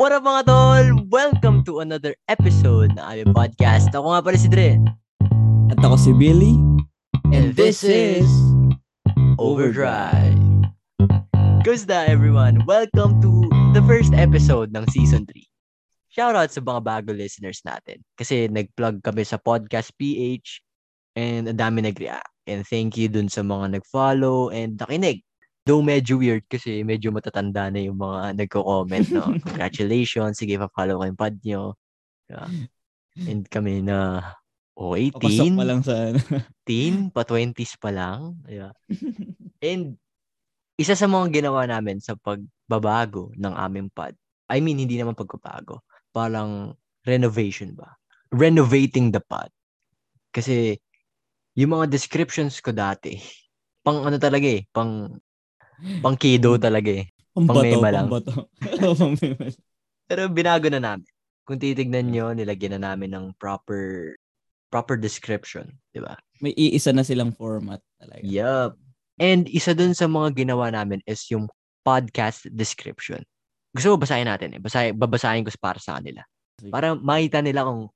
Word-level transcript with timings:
What 0.00 0.16
up 0.16 0.24
mga 0.24 0.48
tol? 0.48 0.86
Welcome 1.12 1.60
to 1.68 1.84
another 1.84 2.16
episode 2.24 2.96
ng 2.96 3.04
aming 3.04 3.36
podcast. 3.36 3.92
Ako 3.92 4.16
nga 4.16 4.24
pala 4.24 4.40
si 4.40 4.48
Dre. 4.48 4.80
At 5.68 5.76
ako 5.76 6.00
si 6.00 6.16
Billy. 6.16 6.56
And 7.36 7.52
this 7.52 7.84
is 7.84 8.24
Overdrive. 9.36 10.40
Kumusta 11.60 12.08
everyone? 12.08 12.64
Welcome 12.64 13.20
to 13.20 13.44
the 13.76 13.84
first 13.84 14.16
episode 14.16 14.72
ng 14.72 14.88
season 14.88 15.28
3. 15.28 15.36
Shoutout 16.16 16.48
sa 16.48 16.64
mga 16.64 16.80
bago 16.80 17.12
listeners 17.12 17.60
natin. 17.68 18.00
Kasi 18.16 18.48
nag-plug 18.48 19.04
kami 19.04 19.20
sa 19.28 19.36
Podcast 19.36 19.92
PH 20.00 20.64
and 21.20 21.44
ang 21.52 21.60
dami 21.60 21.84
nag-react. 21.84 22.48
And 22.48 22.64
thank 22.64 22.96
you 22.96 23.12
dun 23.12 23.28
sa 23.28 23.44
mga 23.44 23.76
nag-follow 23.76 24.48
and 24.48 24.80
nakinig. 24.80 25.28
Though 25.68 25.84
medyo 25.84 26.16
weird 26.16 26.48
kasi 26.48 26.80
medyo 26.80 27.12
matatanda 27.12 27.68
na 27.68 27.84
yung 27.84 28.00
mga 28.00 28.32
nagko-comment, 28.36 29.06
no? 29.12 29.28
Congratulations, 29.46 30.40
sige, 30.40 30.56
pa-follow 30.56 31.00
ko 31.00 31.04
yung 31.04 31.20
pod 31.20 31.36
nyo. 31.44 31.62
Yeah. 32.32 32.48
And 33.28 33.42
kami 33.44 33.84
na, 33.84 34.24
oh, 34.78 34.96
18, 34.96 35.20
Papasok 35.20 35.52
pa 35.52 35.64
lang 35.68 35.80
sa 35.84 35.94
ano. 36.08 36.18
teen, 36.68 37.12
pa 37.12 37.22
20s 37.28 37.76
pa 37.76 37.90
lang. 37.92 38.40
Yeah. 38.48 38.72
And 39.60 40.00
isa 40.80 40.96
sa 40.96 41.04
mga 41.04 41.44
ginawa 41.44 41.68
namin 41.68 42.00
sa 42.00 42.16
pagbabago 42.16 43.36
ng 43.36 43.52
aming 43.52 43.92
pod, 43.92 44.16
I 44.48 44.64
mean, 44.64 44.80
hindi 44.80 44.96
naman 44.96 45.12
pagbabago, 45.12 45.84
parang 46.10 46.72
renovation 47.04 47.76
ba? 47.76 48.00
Renovating 48.32 49.12
the 49.12 49.20
pod. 49.20 49.52
Kasi 50.32 50.80
yung 51.58 51.76
mga 51.76 51.92
descriptions 51.92 52.64
ko 52.64 52.72
dati, 52.72 53.20
pang 53.84 54.08
ano 54.08 54.16
talaga 54.16 54.48
eh, 54.48 54.64
pang 54.72 55.20
pang 56.02 56.16
kido 56.16 56.56
talaga 56.60 56.90
eh. 56.90 57.06
Pambato, 57.30 57.62
mema 57.62 57.90
lang. 57.94 58.06
pambato. 58.10 58.50
Pero 60.10 60.26
binago 60.28 60.66
na 60.68 60.82
namin. 60.82 61.06
Kung 61.46 61.58
titignan 61.58 62.10
nyo, 62.10 62.34
nilagyan 62.34 62.78
na 62.78 62.92
namin 62.92 63.14
ng 63.14 63.26
proper 63.38 64.14
proper 64.70 64.94
description, 64.94 65.66
di 65.90 65.98
ba? 65.98 66.14
May 66.38 66.54
iisa 66.54 66.94
na 66.94 67.02
silang 67.02 67.34
format 67.34 67.82
talaga. 67.98 68.22
Yup. 68.22 68.78
And 69.20 69.50
isa 69.50 69.74
dun 69.74 69.92
sa 69.92 70.06
mga 70.06 70.46
ginawa 70.46 70.70
namin 70.70 71.02
is 71.04 71.26
yung 71.28 71.50
podcast 71.82 72.46
description. 72.54 73.20
Gusto 73.74 73.92
mo 73.92 73.96
basahin 74.00 74.30
natin 74.30 74.56
eh. 74.56 74.60
Basahin, 74.62 74.94
babasahin 74.96 75.44
ko 75.44 75.50
para 75.58 75.82
sa 75.82 75.98
kanila. 75.98 76.22
Para 76.70 76.94
makita 76.96 77.42
nila 77.42 77.66
kung 77.66 77.90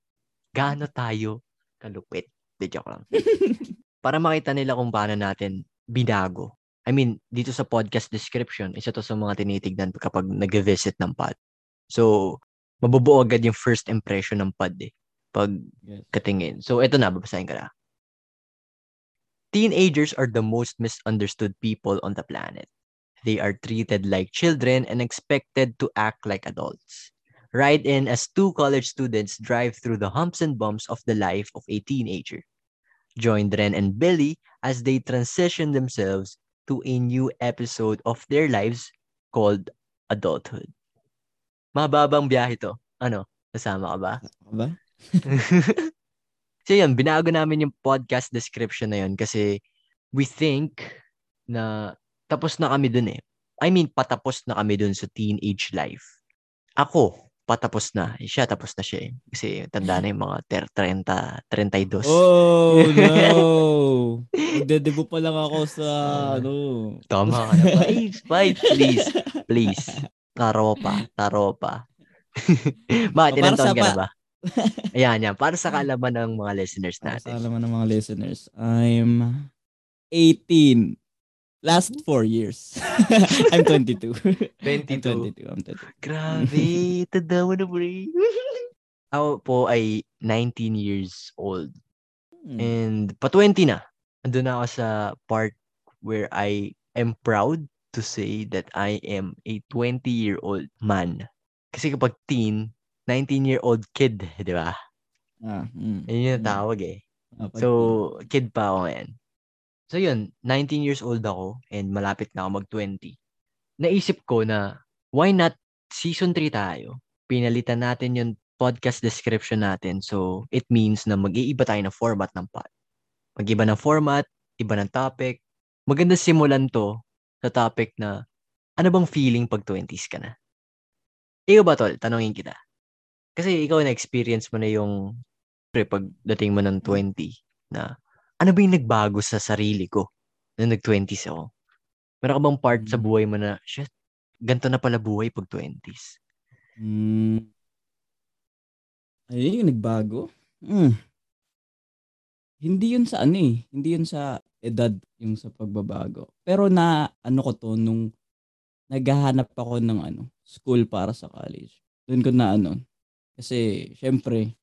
gaano 0.50 0.84
tayo 0.90 1.40
kalupit. 1.78 2.28
Di 2.58 2.66
joke 2.68 2.90
lang. 2.90 3.02
para 4.04 4.20
makita 4.20 4.52
nila 4.52 4.76
kung 4.76 4.92
paano 4.92 5.16
natin 5.16 5.64
binago. 5.86 6.58
I 6.84 6.92
mean, 6.92 7.16
dito 7.32 7.48
sa 7.48 7.64
podcast 7.64 8.12
description, 8.12 8.76
isa 8.76 8.92
to 8.92 9.00
sa 9.00 9.16
mga 9.16 9.40
tinitignan 9.40 9.90
kapag 9.96 10.28
nag-visit 10.28 11.00
ng 11.00 11.16
pod. 11.16 11.32
So, 11.88 12.36
mabubuo 12.84 13.24
agad 13.24 13.40
yung 13.40 13.56
first 13.56 13.88
impression 13.88 14.44
ng 14.44 14.52
pod 14.56 14.76
eh. 14.80 14.92
Pag 15.32 15.56
Yes. 15.88 16.04
katingin. 16.12 16.60
So, 16.60 16.84
eto 16.84 17.00
na, 17.00 17.08
babasahin 17.08 17.48
ka 17.48 17.56
na. 17.56 17.68
Teenagers 19.56 20.12
are 20.14 20.28
the 20.28 20.44
most 20.44 20.76
misunderstood 20.76 21.56
people 21.64 22.02
on 22.02 22.12
the 22.14 22.26
planet. 22.26 22.68
They 23.24 23.40
are 23.40 23.56
treated 23.56 24.04
like 24.04 24.36
children 24.36 24.84
and 24.84 25.00
expected 25.00 25.78
to 25.80 25.88
act 25.96 26.28
like 26.28 26.44
adults. 26.44 27.12
Ride 27.54 27.86
in 27.86 28.10
as 28.10 28.28
two 28.28 28.52
college 28.52 28.90
students 28.90 29.38
drive 29.38 29.78
through 29.78 30.02
the 30.02 30.10
humps 30.10 30.42
and 30.42 30.58
bumps 30.58 30.90
of 30.90 31.00
the 31.06 31.14
life 31.14 31.48
of 31.54 31.62
a 31.70 31.80
teenager. 31.80 32.42
Join 33.16 33.48
Dren 33.48 33.72
and 33.72 33.96
Billy 33.96 34.36
as 34.60 34.82
they 34.82 34.98
transition 34.98 35.70
themselves 35.70 36.36
to 36.66 36.80
a 36.84 36.98
new 36.98 37.30
episode 37.40 38.00
of 38.04 38.24
their 38.28 38.48
lives 38.48 38.90
called 39.32 39.70
adulthood. 40.08 40.68
Mababang 41.74 42.30
biyahe 42.30 42.58
to. 42.62 42.78
Ano? 43.02 43.26
Kasama 43.50 43.94
ka 43.94 43.98
ba? 43.98 44.12
Ba? 44.54 44.68
so 46.66 46.72
yun, 46.72 46.94
binago 46.94 47.30
namin 47.30 47.66
yung 47.68 47.74
podcast 47.82 48.30
description 48.30 48.94
na 48.94 49.02
yun 49.02 49.18
kasi 49.18 49.58
we 50.14 50.22
think 50.22 50.86
na 51.50 51.94
tapos 52.30 52.56
na 52.62 52.70
kami 52.72 52.88
dun 52.88 53.10
eh. 53.10 53.20
I 53.62 53.70
mean, 53.70 53.90
patapos 53.90 54.42
na 54.46 54.58
kami 54.58 54.78
dun 54.78 54.94
sa 54.94 55.06
teenage 55.14 55.70
life. 55.74 56.02
Ako, 56.74 57.23
patapos 57.44 57.92
na. 57.92 58.16
Siya, 58.18 58.44
tapos 58.44 58.72
na 58.72 58.82
siya 58.82 59.00
eh. 59.04 59.10
Kasi 59.28 59.46
tanda 59.68 60.00
na 60.00 60.08
yung 60.08 60.20
mga 60.20 60.36
ter- 60.44 60.70
30, 60.72 61.44
32. 61.48 62.02
Oh, 62.04 62.80
no! 62.82 64.24
Magdedebo 64.54 65.04
pa 65.04 65.18
lang 65.18 65.34
ako 65.34 65.58
sa, 65.64 65.84
Ah. 65.84 66.36
ano. 66.36 66.52
Tama 67.04 67.36
ka 67.36 67.52
na. 67.54 67.64
Please, 67.84 68.18
please, 68.24 68.58
please. 68.60 69.06
Please. 69.44 69.84
Taropa, 70.32 71.06
taropa. 71.12 71.86
Bakit, 72.90 73.32
O, 73.36 73.38
ilang 73.38 73.54
para 73.54 73.60
sa 73.60 73.64
taon 73.64 73.76
ka 73.76 73.82
na 73.82 73.86
pa- 73.86 73.98
ba? 74.00 74.08
Ayan, 74.92 75.18
yan. 75.22 75.34
Para 75.34 75.56
sa 75.56 75.70
kaalaman 75.70 76.12
ng 76.12 76.32
mga 76.36 76.52
listeners 76.54 76.98
Para 76.98 77.16
sa 77.16 77.28
natin. 77.28 77.32
alaman 77.38 77.60
ng 77.62 77.72
mga 77.72 77.86
listeners, 77.88 78.40
I'm 78.52 79.48
18. 80.12 80.96
Last 81.64 81.96
four 82.04 82.28
years. 82.28 82.76
I'm 83.52 83.64
22. 83.64 84.12
22. 84.60 84.60
I'm 84.60 85.00
22. 85.00 85.48
I'm 85.48 85.60
22. 85.64 85.80
Grabe, 86.04 86.68
tanda 87.12 87.48
mo 87.48 87.56
na, 87.56 87.64
pre. 87.64 88.12
Ako 89.08 89.40
po 89.40 89.56
ay 89.72 90.04
19 90.20 90.76
years 90.76 91.32
old. 91.40 91.72
Hmm. 92.44 92.60
And 92.60 93.04
pa 93.16 93.32
20 93.32 93.64
na. 93.72 93.80
Andun 94.28 94.44
na 94.44 94.60
ako 94.60 94.66
sa 94.68 94.88
part 95.24 95.56
where 96.04 96.28
I 96.28 96.76
am 96.92 97.16
proud 97.24 97.64
to 97.96 98.04
say 98.04 98.44
that 98.52 98.68
I 98.76 99.00
am 99.00 99.32
a 99.48 99.64
20-year-old 99.72 100.68
man. 100.84 101.24
Kasi 101.72 101.96
kapag 101.96 102.12
teen, 102.28 102.76
19-year-old 103.08 103.88
kid, 103.96 104.20
di 104.36 104.52
ba? 104.52 104.76
Ah, 105.40 105.64
mm. 105.72 106.04
Ayun 106.12 106.28
yung 106.28 106.44
Mm. 106.44 106.48
tawag 106.48 106.78
eh. 106.84 106.98
Pag- 107.40 107.56
So, 107.56 107.68
kid 108.28 108.52
pa 108.52 108.68
ako 108.68 108.78
ngayon. 108.84 109.08
So 109.88 110.00
yun, 110.00 110.32
19 110.42 110.80
years 110.84 111.04
old 111.04 111.24
ako 111.24 111.60
and 111.68 111.92
malapit 111.92 112.32
na 112.32 112.46
ako 112.46 112.64
mag-20. 112.64 113.14
Naisip 113.80 114.24
ko 114.24 114.42
na 114.46 114.80
why 115.12 115.30
not 115.30 115.54
season 115.92 116.32
3 116.32 116.48
tayo? 116.50 117.02
Pinalitan 117.28 117.84
natin 117.84 118.16
yung 118.16 118.30
podcast 118.56 119.02
description 119.02 119.60
natin. 119.66 119.98
So, 120.00 120.46
it 120.54 120.64
means 120.70 121.04
na 121.04 121.18
mag-iiba 121.18 121.66
tayo 121.66 121.82
ng 121.82 121.94
format 121.94 122.30
ng 122.32 122.46
pod. 122.48 122.70
Mag-iba 123.34 123.66
ng 123.66 123.78
format, 123.78 124.24
iba 124.62 124.74
ng 124.78 124.90
topic. 124.90 125.42
Maganda 125.84 126.14
simulan 126.14 126.70
to 126.70 127.02
sa 127.42 127.50
topic 127.50 127.92
na 127.98 128.24
ano 128.78 128.88
bang 128.90 129.06
feeling 129.06 129.44
pag 129.50 129.66
20s 129.66 130.06
ka 130.06 130.18
na? 130.22 130.32
Ikaw 131.44 131.64
ba, 131.66 131.74
Tol? 131.76 132.00
Tanongin 132.00 132.32
kita. 132.32 132.56
Kasi 133.34 133.66
ikaw 133.66 133.82
na-experience 133.82 134.48
mo 134.54 134.62
na 134.62 134.70
yung 134.70 135.18
pre, 135.74 135.84
pagdating 135.84 136.54
mo 136.54 136.62
ng 136.62 136.80
20 136.80 137.12
na 137.74 137.98
ano 138.44 138.52
ba 138.52 138.60
yung 138.60 138.76
nagbago 138.76 139.18
sa 139.24 139.40
sarili 139.40 139.88
ko 139.88 140.12
nung 140.60 140.70
nag-20s 140.76 141.32
ako? 141.32 141.48
Meron 142.20 142.36
ka 142.36 142.42
bang 142.44 142.60
part 142.60 142.82
sa 142.84 142.98
Mm. 143.00 143.04
buhay 143.04 143.24
mo 143.24 143.36
na, 143.40 143.56
shit, 143.64 143.88
ganito 144.38 144.68
na 144.68 144.76
pala 144.78 145.00
buhay 145.00 145.32
pag 145.32 145.48
20s? 145.48 146.20
Mm. 146.78 147.48
Ayun 149.32 149.64
yung 149.64 149.70
nagbago. 149.72 150.28
Mm. 150.60 150.92
Hindi 152.60 152.86
yun 152.96 153.06
sa 153.08 153.24
ano 153.24 153.36
eh. 153.40 153.64
Hindi 153.72 153.88
yun 153.96 154.06
sa 154.06 154.38
edad 154.64 154.92
yung 155.20 155.36
sa 155.36 155.48
pagbabago. 155.52 156.32
Pero 156.44 156.68
na 156.68 157.08
ano 157.24 157.40
ko 157.44 157.52
to 157.56 157.70
nung 157.76 158.12
naghahanap 158.92 159.52
ako 159.56 159.80
ng 159.80 160.00
ano, 160.00 160.22
school 160.44 160.84
para 160.84 161.12
sa 161.16 161.28
college. 161.28 161.80
Doon 162.08 162.22
ko 162.24 162.30
na 162.32 162.56
ano. 162.56 162.80
Kasi 163.36 163.90
syempre 163.96 164.54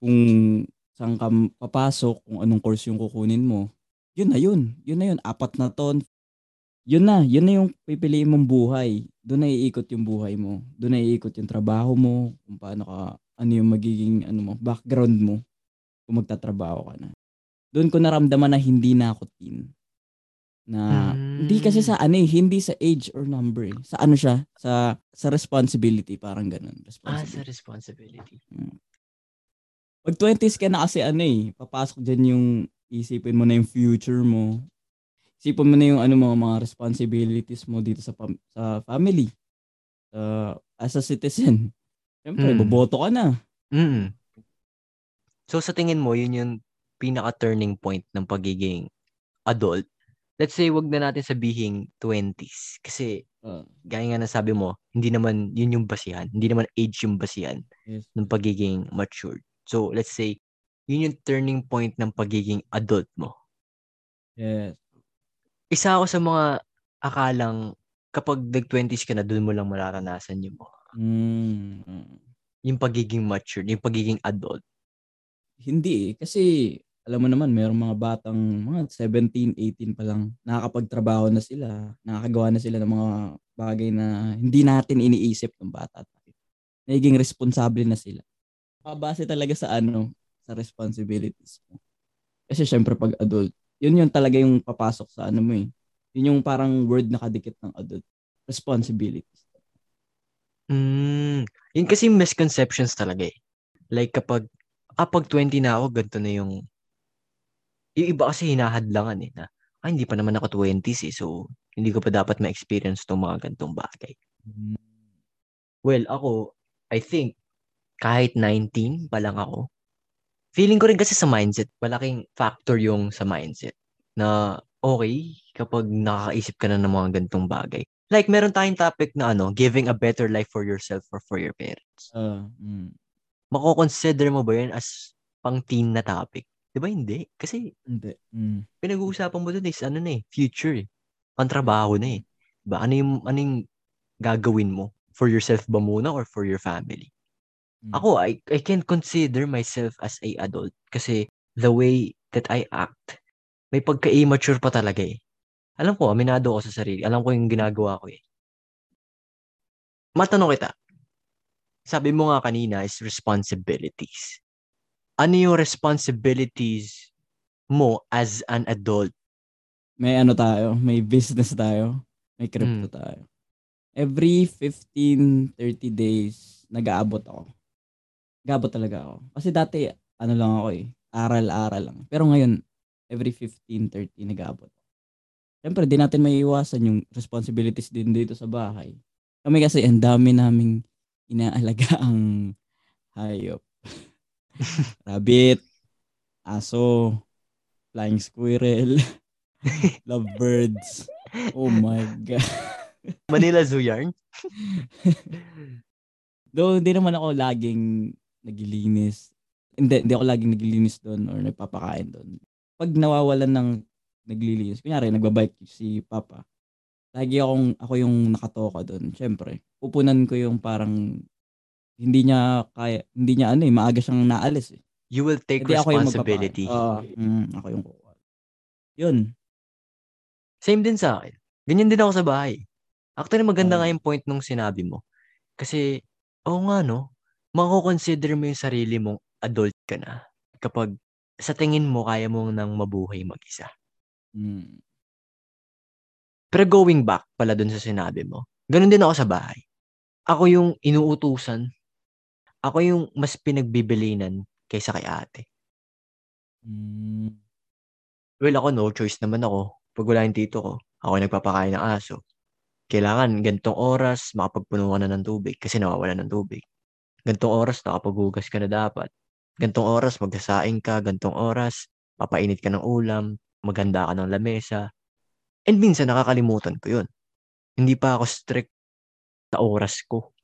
kung 0.00 0.64
saan 1.00 1.16
ka 1.16 1.32
papasok, 1.56 2.20
kung 2.28 2.44
anong 2.44 2.60
course 2.60 2.84
yung 2.92 3.00
kukunin 3.00 3.40
mo, 3.40 3.72
yun 4.12 4.28
na 4.28 4.36
yun. 4.36 4.76
Yun 4.84 4.98
na 5.00 5.06
yun. 5.08 5.18
Apat 5.24 5.56
na 5.56 5.72
ton. 5.72 6.04
Yun 6.84 7.08
na. 7.08 7.24
Yun 7.24 7.44
na 7.48 7.52
yung 7.56 7.68
pipiliin 7.88 8.28
mong 8.28 8.44
buhay. 8.44 9.08
Doon 9.24 9.40
na 9.40 9.48
iikot 9.48 9.88
yung 9.96 10.04
buhay 10.04 10.36
mo. 10.36 10.60
Doon 10.76 10.92
na 10.92 11.00
iikot 11.00 11.32
yung 11.40 11.48
trabaho 11.48 11.96
mo. 11.96 12.36
Kung 12.44 12.60
paano 12.60 12.84
ka, 12.84 13.00
ano 13.16 13.50
yung 13.56 13.72
magiging 13.72 14.28
ano 14.28 14.40
mo, 14.44 14.52
background 14.60 15.16
mo 15.16 15.40
kung 16.04 16.20
magtatrabaho 16.20 16.92
ka 16.92 16.94
na. 17.00 17.08
Doon 17.72 17.88
ko 17.88 17.96
naramdaman 17.96 18.52
na 18.52 18.60
hindi 18.60 18.92
na 18.92 19.16
ako 19.16 19.24
teen. 19.40 19.72
Na 20.68 21.14
Mm. 21.16 21.46
hindi 21.46 21.56
kasi 21.64 21.80
sa 21.80 21.96
ano 21.96 22.14
eh, 22.14 22.28
hindi 22.28 22.60
sa 22.60 22.76
age 22.76 23.08
or 23.16 23.24
number 23.24 23.72
eh. 23.72 23.76
Sa 23.80 23.96
ano 23.96 24.12
siya, 24.14 24.44
sa 24.54 24.94
sa 25.16 25.26
responsibility, 25.32 26.20
parang 26.20 26.52
ganun. 26.52 26.76
Ah, 26.84 27.24
sa 27.24 27.40
Responsibility. 27.40 27.48
responsibility. 27.48 28.36
Pag 30.00 30.14
20s 30.16 30.56
ka 30.56 30.68
na 30.68 30.84
kasi 30.84 31.04
ano 31.04 31.20
eh, 31.20 31.52
papasok 31.56 32.00
dyan 32.00 32.22
yung 32.34 32.46
isipin 32.88 33.36
mo 33.36 33.44
na 33.44 33.60
yung 33.60 33.68
future 33.68 34.24
mo. 34.24 34.60
Isipin 35.40 35.68
mo 35.68 35.76
na 35.76 35.86
yung 35.86 36.00
ano 36.00 36.14
mo, 36.16 36.32
mga 36.32 36.64
responsibilities 36.64 37.68
mo 37.68 37.84
dito 37.84 38.00
sa 38.00 38.12
pam- 38.16 38.40
sa 38.52 38.80
family. 38.84 39.28
Uh, 40.10 40.56
as 40.80 40.96
a 40.96 41.04
citizen. 41.04 41.70
Siyempre, 42.24 42.52
Hmm. 42.52 42.60
boboto 42.64 43.00
ka 43.00 43.08
na. 43.12 43.38
Mm. 43.70 44.10
So 45.46 45.62
sa 45.62 45.70
tingin 45.70 46.02
mo, 46.02 46.18
yun 46.18 46.34
yung 46.34 46.52
pinaka-turning 46.98 47.78
point 47.78 48.04
ng 48.12 48.26
pagiging 48.26 48.90
adult 49.46 49.86
let's 50.40 50.56
say 50.56 50.72
wag 50.72 50.88
na 50.88 51.04
natin 51.04 51.20
sabihin 51.20 51.88
20s 52.00 52.80
kasi 52.80 53.24
Uh, 53.40 53.64
gaya 53.88 54.04
nga 54.12 54.20
na 54.20 54.28
sabi 54.28 54.52
mo, 54.52 54.76
hindi 54.92 55.08
naman 55.08 55.56
yun 55.56 55.72
yung 55.80 55.86
basihan. 55.88 56.28
Hindi 56.28 56.52
naman 56.52 56.68
age 56.76 57.08
yung 57.08 57.16
basihan 57.16 57.64
yes. 57.88 58.04
ng 58.12 58.28
pagiging 58.28 58.84
matured. 58.92 59.40
So, 59.70 59.94
let's 59.94 60.10
say, 60.10 60.42
yun 60.90 61.06
yung 61.06 61.16
turning 61.22 61.62
point 61.62 61.94
ng 61.94 62.10
pagiging 62.10 62.66
adult 62.74 63.06
mo. 63.14 63.38
Yes. 64.34 64.74
Isa 65.70 65.94
ako 65.94 66.04
sa 66.10 66.18
mga 66.18 66.44
akalang 66.98 67.78
kapag 68.10 68.42
nag-20s 68.42 69.06
ka 69.06 69.14
na, 69.14 69.22
doon 69.22 69.46
mo 69.46 69.54
lang 69.54 69.70
mararanasan 69.70 70.42
yung 70.42 70.58
mga, 70.58 70.76
Mm. 70.98 72.18
yung 72.66 72.78
pagiging 72.82 73.22
matured, 73.22 73.70
yung 73.70 73.78
pagiging 73.78 74.18
adult. 74.26 74.66
Hindi 75.62 76.10
eh. 76.10 76.12
Kasi, 76.18 76.74
alam 77.06 77.22
mo 77.22 77.28
naman, 77.30 77.54
mayroong 77.54 77.78
mga 77.78 77.96
batang, 77.98 78.38
mga 78.66 78.90
17, 78.90 79.54
18 79.54 79.94
pa 79.94 80.02
lang, 80.02 80.34
nakakapagtrabaho 80.42 81.30
na 81.30 81.38
sila, 81.38 81.94
nakakagawa 82.02 82.48
na 82.50 82.60
sila 82.62 82.76
ng 82.82 82.90
mga 82.90 83.08
bagay 83.54 83.88
na 83.94 84.06
hindi 84.34 84.60
natin 84.66 84.98
iniisip 85.04 85.54
ng 85.62 85.70
bata. 85.70 86.02
Nagiging 86.90 87.18
responsable 87.20 87.86
na 87.86 87.94
sila. 87.98 88.22
Pabase 88.80 89.28
talaga 89.28 89.52
sa 89.52 89.76
ano, 89.76 90.08
sa 90.48 90.56
responsibilities 90.56 91.60
mo. 91.68 91.76
Kasi 92.48 92.64
syempre 92.64 92.96
pag 92.96 93.12
adult, 93.20 93.52
yun 93.80 94.00
yung 94.00 94.12
talaga 94.12 94.40
yung 94.40 94.60
papasok 94.60 95.08
sa 95.12 95.28
ano 95.28 95.40
mo 95.44 95.52
eh. 95.56 95.68
Yun 96.16 96.34
yung 96.34 96.40
parang 96.42 96.88
word 96.88 97.06
na 97.12 97.20
kadikit 97.20 97.54
ng 97.60 97.72
adult. 97.76 98.04
Responsibilities. 98.48 99.40
Mm, 100.70 101.42
yun 101.74 101.86
kasi 101.90 102.06
misconceptions 102.06 102.94
talaga 102.94 103.26
eh. 103.26 103.36
Like 103.90 104.14
kapag, 104.14 104.46
ah, 104.94 105.06
pag 105.06 105.26
20 105.26 105.58
na 105.58 105.78
ako, 105.78 105.86
ganito 105.90 106.18
na 106.22 106.30
yung, 106.30 106.52
yung 107.98 108.08
iba 108.14 108.30
kasi 108.30 108.54
hinahadlangan 108.54 109.18
eh, 109.26 109.32
na, 109.34 109.44
ah, 109.82 109.88
hindi 109.90 110.06
pa 110.06 110.14
naman 110.14 110.38
ako 110.38 110.62
20s 110.62 111.02
eh, 111.08 111.14
so, 111.14 111.50
hindi 111.74 111.90
ko 111.90 111.98
pa 111.98 112.14
dapat 112.14 112.38
ma-experience 112.38 113.02
tong 113.02 113.22
mga 113.26 113.50
gantong 113.50 113.74
bagay. 113.74 114.14
Mm. 114.46 114.78
Well, 115.82 116.04
ako, 116.06 116.54
I 116.92 117.00
think, 117.00 117.39
kahit 118.00 118.32
19 118.34 119.12
pa 119.12 119.20
lang 119.20 119.36
ako, 119.36 119.68
feeling 120.56 120.80
ko 120.80 120.88
rin 120.90 120.98
kasi 120.98 121.12
sa 121.14 121.28
mindset, 121.28 121.70
malaking 121.78 122.26
factor 122.34 122.80
yung 122.80 123.12
sa 123.14 123.28
mindset, 123.28 123.76
na 124.16 124.58
okay, 124.80 125.36
kapag 125.52 125.86
nakakaisip 125.86 126.56
ka 126.56 126.66
na 126.66 126.80
ng 126.80 126.90
mga 126.90 127.08
gantong 127.20 127.46
bagay. 127.46 127.84
Like, 128.10 128.26
meron 128.26 128.50
tayong 128.50 128.74
topic 128.74 129.14
na 129.14 129.30
ano, 129.30 129.54
giving 129.54 129.86
a 129.86 129.94
better 129.94 130.26
life 130.26 130.50
for 130.50 130.66
yourself 130.66 131.06
or 131.14 131.22
for 131.22 131.38
your 131.38 131.54
parents. 131.54 132.10
Uh, 132.10 132.50
mm. 132.58 132.90
Mako-consider 133.54 134.34
mo 134.34 134.42
ba 134.42 134.58
yun 134.58 134.74
as 134.74 135.14
pang 135.38 135.62
teen 135.62 135.94
na 135.94 136.02
topic? 136.02 136.42
Di 136.74 136.82
ba 136.82 136.90
hindi? 136.90 137.22
Kasi 137.38 137.70
Hindi. 137.86 138.14
Mm. 138.34 138.66
pinag-uusapan 138.82 139.38
mo 139.42 139.54
dun 139.54 139.66
is 139.66 139.82
ano 139.86 140.02
na 140.02 140.18
eh, 140.18 140.20
future 140.26 140.82
eh. 140.82 140.86
Pantrabaho 141.38 142.02
na 142.02 142.18
eh. 142.18 142.20
Diba? 142.66 142.82
Ano 142.82 142.94
yung, 142.98 143.12
ano 143.22 143.38
yung 143.38 143.56
gagawin 144.18 144.74
mo? 144.74 144.90
For 145.14 145.30
yourself 145.30 145.66
ba 145.70 145.78
muna 145.78 146.10
or 146.10 146.26
for 146.26 146.42
your 146.42 146.58
family? 146.58 147.14
Mm. 147.80 147.96
Ako, 147.96 148.20
I, 148.20 148.36
I 148.52 148.60
can 148.60 148.84
consider 148.84 149.48
myself 149.48 149.96
as 150.04 150.20
a 150.20 150.36
adult 150.36 150.72
kasi 150.92 151.32
the 151.56 151.72
way 151.72 152.12
that 152.36 152.44
I 152.52 152.68
act, 152.68 153.18
may 153.72 153.80
pagka-immature 153.80 154.60
pa 154.60 154.68
talaga 154.68 155.00
eh. 155.00 155.16
Alam 155.80 155.96
ko, 155.96 156.12
aminado 156.12 156.52
ako 156.52 156.68
sa 156.68 156.84
sarili. 156.84 157.00
Alam 157.00 157.24
ko 157.24 157.32
yung 157.32 157.48
ginagawa 157.48 157.96
ko 157.96 158.12
eh. 158.12 158.20
Matanong 160.12 160.52
kita. 160.52 160.70
Sabi 161.88 162.12
mo 162.12 162.28
nga 162.28 162.44
kanina 162.44 162.84
is 162.84 163.00
responsibilities. 163.00 164.44
Ano 165.16 165.34
yung 165.40 165.56
responsibilities 165.56 167.10
mo 167.72 168.04
as 168.12 168.44
an 168.52 168.68
adult? 168.68 169.14
May 169.96 170.20
ano 170.20 170.36
tayo, 170.36 170.76
may 170.76 171.00
business 171.00 171.56
tayo, 171.56 172.04
may 172.36 172.48
crypto 172.52 172.88
Mm. 172.88 172.92
tayo. 172.92 173.20
Every 173.96 174.44
15, 174.46 175.56
30 175.56 175.90
days, 175.90 176.64
nag-aabot 176.68 177.24
ako. 177.24 177.48
Nag-aabot 178.44 178.70
talaga 178.72 178.96
ako. 179.04 179.14
Kasi 179.36 179.48
dati, 179.52 179.78
ano 180.20 180.32
lang 180.36 180.52
ako 180.56 180.68
eh, 180.72 180.84
aral-aral 181.12 181.82
lang. 181.92 181.98
Pero 182.08 182.24
ngayon, 182.28 182.60
every 183.10 183.32
15, 183.34 183.92
30, 183.92 184.30
nag-aabot. 184.32 184.70
Siyempre, 185.60 185.84
di 185.84 186.00
natin 186.00 186.24
may 186.24 186.40
iwasan 186.40 186.88
yung 186.88 186.98
responsibilities 187.12 187.92
din 187.92 188.16
dito 188.16 188.32
sa 188.32 188.48
bahay. 188.48 188.96
Kami 189.44 189.60
kasi, 189.60 189.84
ang 189.84 190.00
dami 190.00 190.32
naming 190.32 190.80
inaalaga 191.28 192.00
ang 192.00 192.52
hayop. 193.16 193.60
Rabbit, 195.08 195.60
aso, 196.44 197.16
flying 197.92 198.20
squirrel, 198.20 198.96
lovebirds. 200.08 201.08
Oh 201.52 201.68
my 201.68 202.02
God. 202.24 202.44
Manila 203.30 203.62
Zoo 203.64 203.80
Yarn? 203.80 204.12
Though 206.50 206.76
hindi 206.76 206.92
naman 206.92 207.14
ako 207.14 207.32
laging 207.32 208.14
naglilinis. 208.44 209.32
Hindi, 209.76 210.04
hindi 210.04 210.12
ako 210.14 210.24
laging 210.26 210.50
naglilinis 210.56 210.96
doon 211.00 211.20
or 211.30 211.38
nagpapakain 211.40 212.08
doon. 212.12 212.28
Pag 212.80 212.90
nawawalan 212.96 213.52
ng 213.52 213.68
naglilinis, 214.28 214.80
kunyari 214.84 215.08
nagbabike 215.12 215.56
si 215.64 216.00
Papa, 216.04 216.44
lagi 217.16 217.40
akong, 217.42 217.74
ako 217.80 217.92
yung 217.98 218.16
nakatoka 218.34 218.80
doon. 218.86 219.12
Siyempre, 219.14 219.60
pupunan 219.82 220.24
ko 220.28 220.34
yung 220.38 220.58
parang 220.62 221.18
hindi 222.00 222.20
niya 222.24 222.64
kaya, 222.72 223.04
hindi 223.12 223.32
niya 223.36 223.52
ano 223.52 223.62
eh, 223.68 223.72
maaga 223.74 224.00
siyang 224.00 224.24
naalis 224.24 224.72
eh. 224.76 224.82
You 225.10 225.26
will 225.26 225.42
take 225.42 225.66
Hindi 225.66 225.74
ako 225.76 225.90
yung 225.90 226.06
responsibility. 226.06 226.64
Oo, 226.70 227.02
mm, 227.02 227.44
ako 227.58 227.66
yung 227.74 227.84
kukuha. 227.84 228.12
Yun. 229.00 229.16
Same 230.62 230.84
din 230.84 231.00
sa 231.00 231.18
akin. 231.18 231.34
Ganyan 231.66 231.88
din 231.88 232.00
ako 232.00 232.12
sa 232.20 232.24
bahay. 232.24 232.62
Actually, 233.16 233.44
maganda 233.44 233.76
Ah. 233.76 233.84
nga 233.84 233.90
yung 233.90 234.00
point 234.00 234.22
nung 234.28 234.44
sinabi 234.44 234.84
mo. 234.84 235.02
Kasi, 235.56 236.00
oo 236.46 236.60
nga 236.68 236.84
no, 236.84 237.12
mako-consider 237.56 238.34
mo 238.38 238.46
yung 238.50 238.58
sarili 238.58 238.96
mong 239.02 239.18
adult 239.42 239.76
ka 239.88 239.96
na 239.98 240.22
kapag 240.62 240.94
sa 241.40 241.56
tingin 241.56 241.88
mo 241.88 242.04
kaya 242.04 242.28
mo 242.28 242.52
nang 242.52 242.76
mabuhay 242.76 243.24
mag-isa. 243.24 243.66
Mm. 244.36 244.80
Pero 246.50 246.64
going 246.66 247.06
back 247.06 247.26
pala 247.38 247.54
dun 247.54 247.70
sa 247.70 247.80
sinabi 247.80 248.26
mo, 248.26 248.46
ganun 248.66 248.90
din 248.90 249.02
ako 249.02 249.14
sa 249.14 249.26
bahay. 249.26 249.58
Ako 250.28 250.44
yung 250.50 250.68
inuutusan. 250.82 251.70
Ako 252.60 252.78
yung 252.84 253.02
mas 253.16 253.38
pinagbibilinan 253.40 254.44
kaysa 254.68 254.92
kay 254.92 255.06
ate. 255.08 255.42
Mm. 256.66 257.40
Well, 258.40 258.56
ako 258.56 258.68
no 258.72 258.88
choice 258.92 259.20
naman 259.24 259.44
ako. 259.44 259.76
Pag 259.96 260.06
wala 260.08 260.24
yung 260.28 260.36
tito 260.36 260.58
ko, 260.60 260.72
ako 261.04 261.12
yung 261.16 261.24
nagpapakain 261.28 261.72
ng 261.76 261.84
aso. 261.96 262.24
Kailangan 262.90 263.40
gantong 263.44 263.76
oras 263.78 264.32
makapagpuno 264.36 264.92
ka 264.92 264.98
na 265.02 265.08
ng 265.12 265.24
tubig 265.24 265.56
kasi 265.60 265.78
nawawala 265.80 266.16
ng 266.18 266.30
tubig. 266.30 266.62
Gantong 267.26 267.52
oras 267.52 267.84
nakapaghugas 267.84 268.48
ka 268.48 268.58
na 268.60 268.68
dapat. 268.70 269.08
Gantong 269.60 269.86
oras 269.86 270.16
magsasaing 270.20 270.80
ka, 270.80 271.04
gantong 271.04 271.36
oras 271.36 271.90
papainit 272.20 272.60
ka 272.60 272.68
ng 272.68 272.84
ulam, 272.84 273.40
maghanda 273.64 274.04
ka 274.04 274.12
ng 274.12 274.28
lamesa. 274.28 274.92
And 275.64 275.80
minsan 275.80 276.12
nakakalimutan 276.12 276.76
ko 276.76 277.00
yun. 277.00 277.06
Hindi 277.80 277.96
pa 277.96 278.20
ako 278.20 278.24
strict 278.28 278.68
sa 279.48 279.64
oras 279.64 280.04
ko. 280.04 280.36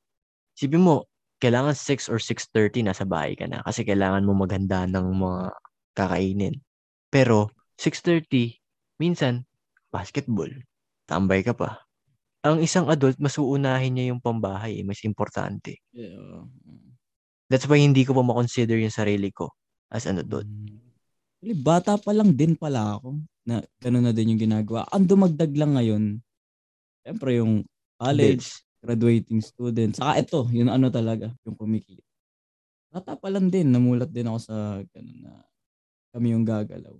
Sipin 0.57 0.81
mo, 0.81 1.05
kailangan 1.37 1.77
6 1.77 2.09
or 2.09 2.17
6.30 2.17 2.89
nasa 2.89 3.05
bahay 3.05 3.37
ka 3.37 3.45
na 3.45 3.61
kasi 3.61 3.85
kailangan 3.85 4.25
mo 4.25 4.33
maghanda 4.33 4.89
ng 4.89 5.07
mga 5.21 5.45
kakainin. 5.93 6.57
Pero 7.13 7.53
6.30, 7.77 8.57
minsan, 8.97 9.45
basketball. 9.93 10.49
Tambay 11.05 11.45
ka 11.45 11.53
pa. 11.53 11.86
Ang 12.47 12.63
isang 12.63 12.87
adult, 12.87 13.19
mas 13.19 13.35
uunahin 13.35 13.91
niya 13.99 14.15
yung 14.15 14.23
pambahay. 14.23 14.79
eh, 14.81 14.85
Mas 14.87 15.03
importante. 15.03 15.83
Yeah. 15.91 16.47
oo. 16.47 16.47
That's 17.51 17.67
why 17.67 17.79
hindi 17.79 18.03
ko 18.07 18.15
pa 18.15 18.23
makonsider 18.27 18.79
yung 18.79 18.95
sarili 18.95 19.31
ko 19.31 19.51
as 19.91 20.07
an 20.07 20.19
adult. 20.23 20.47
Mm. 20.47 20.83
Bata 21.63 21.95
pa 21.95 22.11
lang 22.11 22.35
din 22.35 22.59
pala 22.59 22.99
ako 22.99 23.23
na 23.47 23.63
gano'n 23.79 24.11
na 24.11 24.15
din 24.15 24.35
yung 24.35 24.43
ginagawa. 24.43 24.83
Ang 24.91 25.07
dumagdag 25.07 25.53
lang 25.55 25.79
ngayon, 25.79 26.03
syempre 27.07 27.39
yung 27.39 27.63
college, 28.03 28.51
Bills. 28.51 28.83
graduating 28.83 29.41
student. 29.47 29.93
Saka 29.95 30.19
ito, 30.19 30.41
yun 30.51 30.67
ano 30.67 30.91
talaga, 30.91 31.31
yung 31.47 31.55
kumikita. 31.55 32.03
Bata 32.91 33.15
pa 33.15 33.31
lang 33.31 33.47
din, 33.47 33.71
namulat 33.71 34.11
din 34.11 34.27
ako 34.27 34.39
sa 34.43 34.57
gano'n 34.83 35.19
na 35.23 35.33
kami 36.11 36.35
yung 36.35 36.43
gagalaw. 36.43 36.99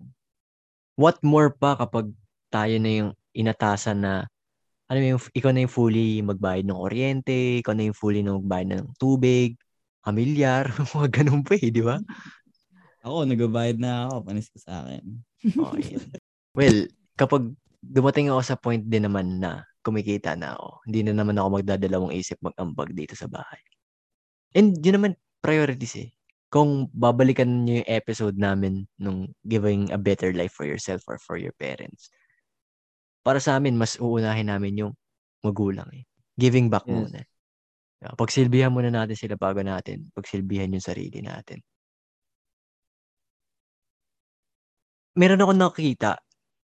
What 0.95 1.19
more 1.27 1.51
pa 1.51 1.75
kapag 1.75 2.15
tayo 2.55 2.77
na 2.79 2.91
yung 3.03 3.11
inatasan 3.35 3.99
na 3.99 4.13
ano 4.87 4.99
yung, 5.03 5.23
ikaw 5.35 5.51
na 5.51 5.67
yung 5.67 5.75
fully 5.75 6.23
magbayad 6.23 6.67
ng 6.67 6.79
kuryente, 6.79 7.63
ikaw 7.63 7.75
na 7.75 7.91
yung 7.91 7.99
fully 7.99 8.23
na 8.23 8.39
magbayad 8.39 8.69
ng 8.71 8.95
tubig, 8.99 9.59
pamilyar, 10.07 10.71
mga 10.95 11.09
ganun 11.11 11.43
pa 11.43 11.59
eh, 11.59 11.71
di 11.75 11.83
ba? 11.83 11.99
Ako, 13.07 13.23
nagbabayad 13.23 13.79
na 13.79 14.11
ako, 14.11 14.27
panis 14.27 14.51
ka 14.51 14.59
sa 14.59 14.73
akin. 14.83 15.05
Okay. 15.79 15.95
well, 16.59 16.79
kapag 17.15 17.55
dumating 17.79 18.35
ako 18.35 18.43
sa 18.43 18.59
point 18.59 18.83
din 18.83 19.07
naman 19.07 19.39
na 19.39 19.63
kumikita 19.87 20.35
na 20.35 20.59
ako, 20.59 20.83
hindi 20.91 21.07
na 21.07 21.15
naman 21.15 21.39
ako 21.39 21.63
magdadalawang 21.63 22.11
isip 22.19 22.35
mag-ambag 22.43 22.91
dito 22.91 23.15
sa 23.15 23.31
bahay. 23.31 23.63
And 24.59 24.75
yun 24.83 24.99
naman, 24.99 25.13
priorities 25.39 25.95
eh. 25.95 26.11
Kung 26.51 26.91
babalikan 26.91 27.63
niyo 27.63 27.83
yung 27.87 27.91
episode 27.95 28.35
namin 28.35 28.91
nung 28.99 29.31
giving 29.47 29.87
a 29.95 29.99
better 30.01 30.35
life 30.35 30.51
for 30.51 30.67
yourself 30.67 31.07
or 31.07 31.15
for 31.23 31.39
your 31.39 31.55
parents, 31.63 32.11
para 33.27 33.43
sa 33.43 33.59
amin, 33.59 33.75
mas 33.75 33.99
uunahin 33.99 34.47
namin 34.47 34.87
yung 34.87 34.93
magulang 35.43 35.91
eh. 35.91 36.07
Giving 36.39 36.71
back 36.71 36.87
Yes. 36.87 36.95
muna. 36.95 37.21
Pagsilbihan 38.15 38.71
muna 38.71 38.87
natin 38.87 39.19
sila 39.19 39.35
bago 39.35 39.67
natin 39.67 40.15
pagsilbihan 40.15 40.71
yung 40.71 40.85
sarili 40.85 41.19
natin. 41.19 41.59
Meron 45.19 45.43
ako 45.43 45.53
nakita, 45.59 46.23